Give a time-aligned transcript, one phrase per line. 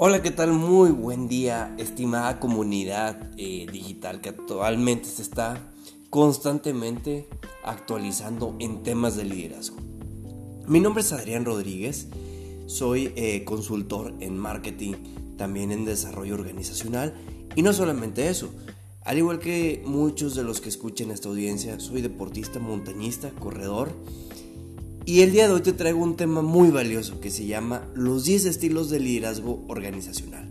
[0.00, 0.52] Hola, ¿qué tal?
[0.52, 5.72] Muy buen día, estimada comunidad eh, digital que actualmente se está
[6.08, 7.28] constantemente
[7.64, 9.78] actualizando en temas de liderazgo.
[10.68, 12.06] Mi nombre es Adrián Rodríguez,
[12.66, 14.94] soy eh, consultor en marketing,
[15.36, 17.12] también en desarrollo organizacional
[17.56, 18.50] y no solamente eso,
[19.02, 23.90] al igual que muchos de los que escuchen esta audiencia, soy deportista, montañista, corredor
[25.08, 28.26] y el día de hoy te traigo un tema muy valioso que se llama los
[28.26, 30.46] 10 estilos de liderazgo organizacional.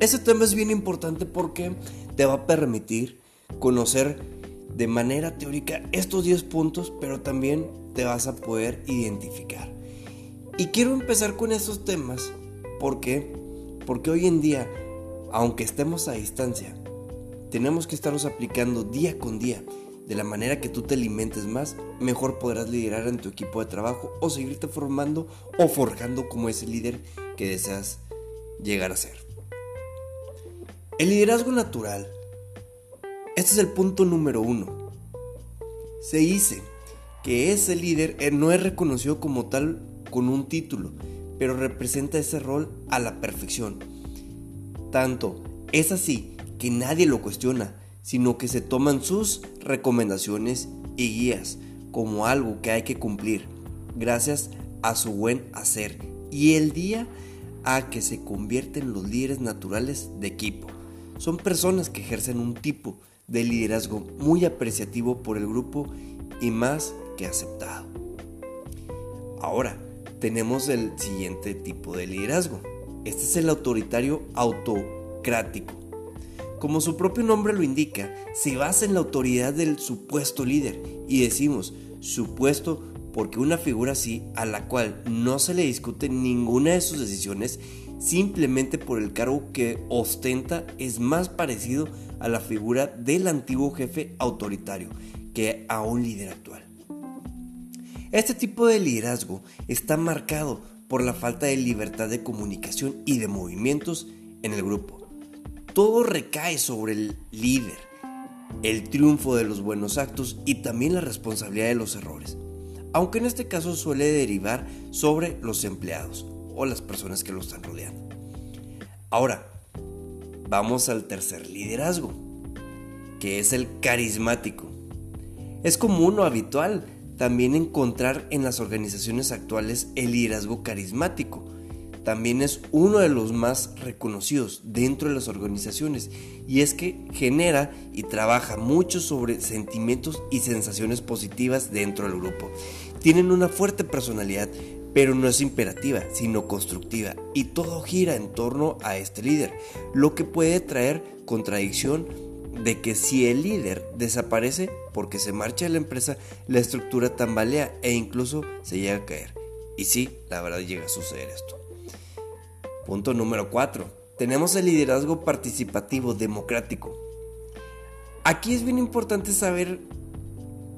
[0.00, 1.74] Este tema es bien importante porque
[2.14, 3.20] te va a permitir
[3.58, 4.20] conocer
[4.76, 9.72] de manera teórica estos 10 puntos, pero también te vas a poder identificar.
[10.58, 12.30] Y quiero empezar con estos temas
[12.78, 13.34] porque
[13.86, 14.68] porque hoy en día,
[15.32, 16.76] aunque estemos a distancia,
[17.50, 19.64] tenemos que estarlos aplicando día con día
[20.06, 23.70] de la manera que tú te alimentes más, mejor podrás liderar en tu equipo de
[23.70, 25.26] trabajo o seguirte formando
[25.58, 27.00] o forjando como ese líder
[27.36, 27.98] que deseas
[28.62, 29.16] llegar a ser.
[30.98, 32.06] El liderazgo natural.
[33.34, 34.92] Este es el punto número uno.
[36.00, 36.62] Se dice
[37.24, 40.92] que ese líder eh, no es reconocido como tal con un título,
[41.38, 43.80] pero representa ese rol a la perfección.
[44.92, 47.74] Tanto es así que nadie lo cuestiona,
[48.06, 51.58] sino que se toman sus recomendaciones y guías
[51.90, 53.46] como algo que hay que cumplir
[53.96, 54.50] gracias
[54.82, 55.98] a su buen hacer
[56.30, 57.08] y el día
[57.64, 60.68] a que se convierten los líderes naturales de equipo.
[61.18, 65.88] Son personas que ejercen un tipo de liderazgo muy apreciativo por el grupo
[66.40, 67.86] y más que aceptado.
[69.40, 69.76] Ahora,
[70.20, 72.60] tenemos el siguiente tipo de liderazgo.
[73.04, 75.85] Este es el autoritario autocrático.
[76.58, 81.20] Como su propio nombre lo indica, se basa en la autoridad del supuesto líder y
[81.20, 82.82] decimos supuesto
[83.12, 87.60] porque una figura así a la cual no se le discute ninguna de sus decisiones
[87.98, 91.88] simplemente por el cargo que ostenta es más parecido
[92.20, 94.88] a la figura del antiguo jefe autoritario
[95.34, 96.64] que a un líder actual.
[98.12, 103.28] Este tipo de liderazgo está marcado por la falta de libertad de comunicación y de
[103.28, 104.08] movimientos
[104.42, 105.05] en el grupo
[105.76, 107.76] todo recae sobre el líder,
[108.62, 112.38] el triunfo de los buenos actos y también la responsabilidad de los errores,
[112.94, 117.62] aunque en este caso suele derivar sobre los empleados o las personas que lo están
[117.62, 118.08] rodeando.
[119.10, 119.46] Ahora,
[120.48, 122.10] vamos al tercer liderazgo,
[123.20, 124.70] que es el carismático.
[125.62, 126.86] Es común o habitual
[127.18, 131.45] también encontrar en las organizaciones actuales el liderazgo carismático,
[132.06, 136.08] también es uno de los más reconocidos dentro de las organizaciones
[136.46, 142.48] y es que genera y trabaja mucho sobre sentimientos y sensaciones positivas dentro del grupo.
[143.00, 144.48] Tienen una fuerte personalidad,
[144.94, 149.52] pero no es imperativa, sino constructiva y todo gira en torno a este líder,
[149.92, 152.06] lo que puede traer contradicción
[152.62, 157.76] de que si el líder desaparece porque se marcha de la empresa, la estructura tambalea
[157.82, 159.34] e incluso se llega a caer.
[159.76, 161.65] Y sí, la verdad llega a suceder esto.
[162.86, 163.84] Punto número 4.
[164.16, 166.94] Tenemos el liderazgo participativo democrático.
[168.22, 169.80] Aquí es bien importante saber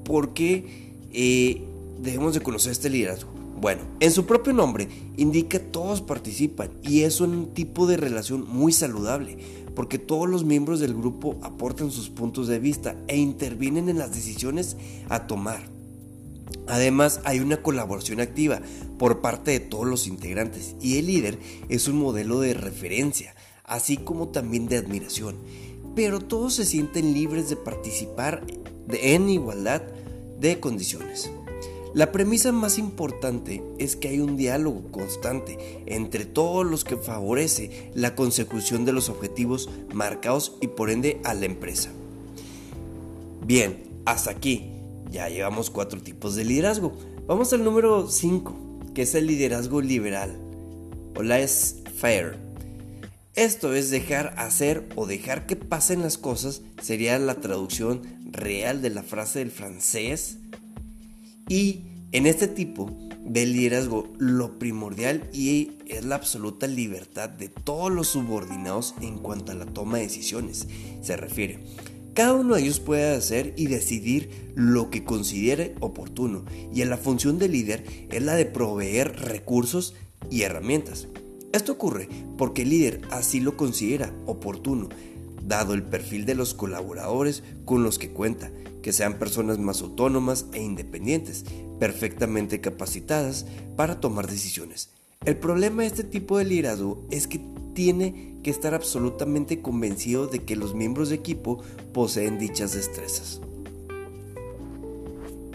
[0.04, 1.62] por qué eh,
[2.00, 3.30] de conocer este liderazgo.
[3.60, 8.72] Bueno, en su propio nombre indica todos participan y es un tipo de relación muy
[8.72, 9.38] saludable
[9.74, 14.14] porque todos los miembros del grupo aportan sus puntos de vista e intervienen en las
[14.14, 14.76] decisiones
[15.08, 15.77] a tomar.
[16.66, 18.60] Además, hay una colaboración activa
[18.98, 21.38] por parte de todos los integrantes y el líder
[21.68, 25.36] es un modelo de referencia, así como también de admiración.
[25.94, 28.44] Pero todos se sienten libres de participar
[28.90, 29.82] en igualdad
[30.38, 31.30] de condiciones.
[31.94, 37.90] La premisa más importante es que hay un diálogo constante entre todos los que favorece
[37.94, 41.90] la consecución de los objetivos marcados y por ende a la empresa.
[43.44, 44.77] Bien, hasta aquí
[45.10, 46.96] ya llevamos cuatro tipos de liderazgo.
[47.26, 50.38] Vamos al número 5, que es el liderazgo liberal
[51.16, 52.36] o laissez-faire.
[53.34, 58.02] Esto es dejar hacer o dejar que pasen las cosas, sería la traducción
[58.32, 60.38] real de la frase del francés.
[61.48, 62.90] Y en este tipo
[63.24, 69.52] de liderazgo, lo primordial y es la absoluta libertad de todos los subordinados en cuanto
[69.52, 70.66] a la toma de decisiones.
[71.02, 71.60] Se refiere
[72.18, 76.44] cada uno de ellos puede hacer y decidir lo que considere oportuno
[76.74, 79.94] y en la función del líder es la de proveer recursos
[80.28, 81.06] y herramientas.
[81.52, 84.88] Esto ocurre porque el líder así lo considera oportuno,
[85.44, 88.50] dado el perfil de los colaboradores con los que cuenta,
[88.82, 91.44] que sean personas más autónomas e independientes,
[91.78, 94.90] perfectamente capacitadas para tomar decisiones.
[95.24, 97.40] El problema de este tipo de liderazgo es que
[97.78, 103.40] tiene que estar absolutamente convencido de que los miembros de equipo poseen dichas destrezas.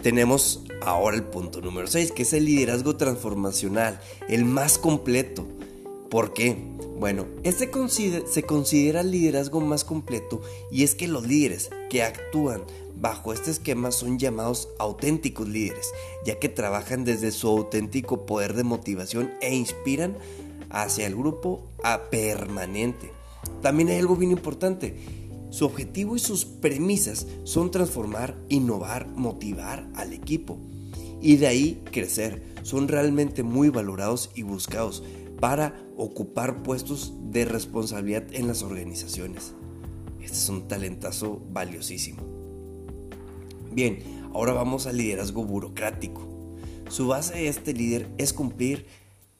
[0.02, 5.46] Tenemos ahora el punto número 6, que es el liderazgo transformacional, el más completo.
[6.08, 6.56] ¿Por qué?
[6.98, 7.70] Bueno, este
[8.26, 12.62] se considera el liderazgo más completo y es que los líderes que actúan
[12.98, 15.92] bajo este esquema son llamados auténticos líderes,
[16.24, 20.16] ya que trabajan desde su auténtico poder de motivación e inspiran
[20.74, 23.12] hacia el grupo a permanente.
[23.62, 24.96] También hay algo bien importante.
[25.50, 30.58] Su objetivo y sus premisas son transformar, innovar, motivar al equipo
[31.22, 32.42] y de ahí crecer.
[32.62, 35.04] Son realmente muy valorados y buscados
[35.40, 39.54] para ocupar puestos de responsabilidad en las organizaciones.
[40.20, 42.22] Este es un talentazo valiosísimo.
[43.70, 43.98] Bien,
[44.32, 46.26] ahora vamos al liderazgo burocrático.
[46.88, 48.86] Su base de este líder es cumplir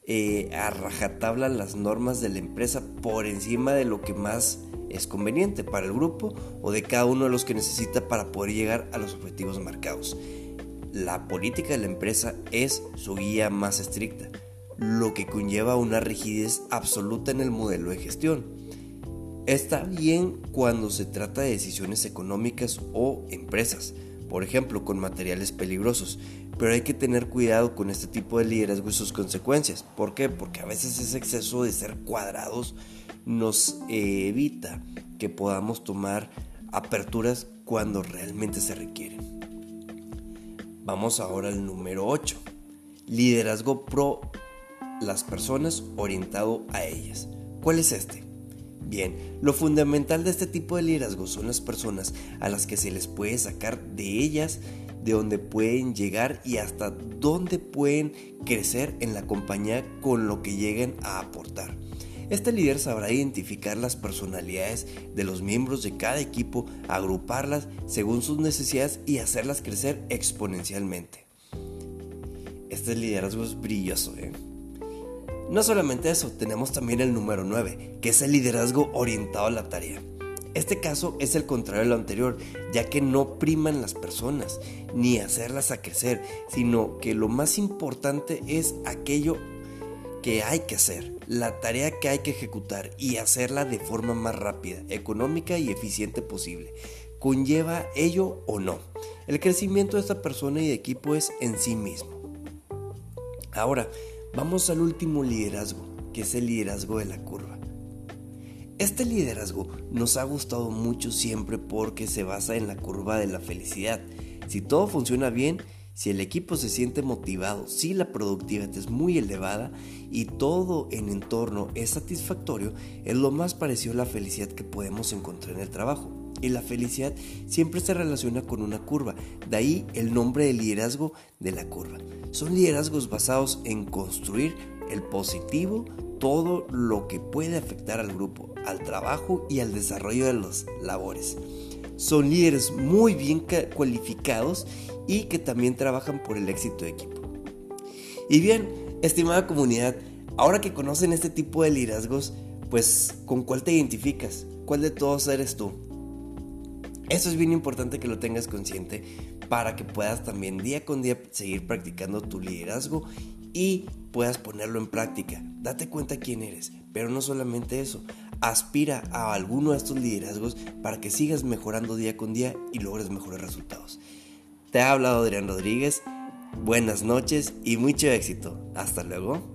[0.06, 4.61] eh, a rajatabla las normas de la empresa por encima de lo que más
[4.91, 8.55] es conveniente para el grupo o de cada uno de los que necesita para poder
[8.55, 10.17] llegar a los objetivos marcados.
[10.93, 14.31] La política de la empresa es su guía más estricta
[14.77, 18.45] lo que conlleva una rigidez absoluta en el modelo de gestión.
[19.47, 23.95] Está bien cuando se trata de decisiones económicas o empresas,
[24.29, 26.19] por ejemplo con materiales peligrosos,
[26.59, 29.82] pero hay que tener cuidado con este tipo de liderazgo y sus consecuencias.
[29.82, 30.29] ¿Por qué?
[30.29, 32.75] Porque a veces ese exceso de ser cuadrados
[33.25, 34.82] nos evita
[35.19, 36.31] que podamos tomar
[36.73, 39.41] aperturas cuando realmente se requieren.
[40.85, 42.37] Vamos ahora al número 8.
[43.06, 44.20] Liderazgo pro
[45.00, 47.29] las personas orientado a ellas.
[47.62, 48.24] ¿Cuál es este?
[48.87, 52.91] Bien, lo fundamental de este tipo de liderazgo son las personas a las que se
[52.91, 54.61] les puede sacar de ellas,
[55.03, 58.13] de donde pueden llegar y hasta dónde pueden
[58.45, 61.77] crecer en la compañía con lo que lleguen a aportar.
[62.31, 68.39] Este líder sabrá identificar las personalidades de los miembros de cada equipo, agruparlas según sus
[68.39, 71.27] necesidades y hacerlas crecer exponencialmente.
[72.71, 74.33] Este liderazgo es brilloso, ¿eh?
[75.50, 79.69] No solamente eso, tenemos también el número 9, que es el liderazgo orientado a la
[79.69, 80.00] tarea.
[80.55, 82.38] Este caso es el contrario de lo anterior,
[82.73, 84.61] ya que no priman las personas
[84.94, 89.37] ni hacerlas a crecer, sino que lo más importante es aquello
[90.23, 94.35] que hay que hacer, la tarea que hay que ejecutar y hacerla de forma más
[94.37, 96.73] rápida, económica y eficiente posible.
[97.19, 98.79] ¿Conlleva ello o no?
[99.26, 102.14] El crecimiento de esta persona y de equipo es en sí mismo.
[103.52, 103.88] Ahora,
[104.37, 107.57] Vamos al último liderazgo, que es el liderazgo de la curva.
[108.79, 113.39] Este liderazgo nos ha gustado mucho siempre porque se basa en la curva de la
[113.39, 114.01] felicidad.
[114.49, 115.59] Si todo funciona bien,
[115.93, 119.71] si el equipo se siente motivado, si la productividad es muy elevada
[120.11, 125.13] y todo en entorno es satisfactorio, es lo más parecido a la felicidad que podemos
[125.13, 126.24] encontrar en el trabajo.
[126.44, 127.14] Y la felicidad
[127.46, 129.14] siempre se relaciona con una curva,
[129.49, 131.96] de ahí el nombre de liderazgo de la curva.
[132.32, 134.55] Son liderazgos basados en construir
[134.91, 135.87] el positivo,
[136.20, 141.38] todo lo que puede afectar al grupo, al trabajo y al desarrollo de las labores.
[141.96, 144.67] Son líderes muy bien cualificados
[145.06, 147.23] y que también trabajan por el éxito de equipo.
[148.29, 148.69] Y bien,
[149.01, 149.96] estimada comunidad,
[150.36, 152.34] ahora que conocen este tipo de liderazgos,
[152.69, 154.44] pues ¿con cuál te identificas?
[154.67, 155.83] ¿Cuál de todos eres tú?
[157.08, 159.05] Eso es bien importante que lo tengas consciente
[159.49, 163.05] para que puedas también día con día seguir practicando tu liderazgo
[163.53, 165.43] y puedas ponerlo en práctica.
[165.61, 168.05] Date cuenta quién eres, pero no solamente eso,
[168.41, 173.11] aspira a alguno de estos liderazgos para que sigas mejorando día con día y logres
[173.11, 174.01] mejores resultados.
[174.70, 176.03] Te ha hablado Adrián Rodríguez,
[176.65, 178.58] buenas noches y mucho éxito.
[178.75, 179.55] Hasta luego.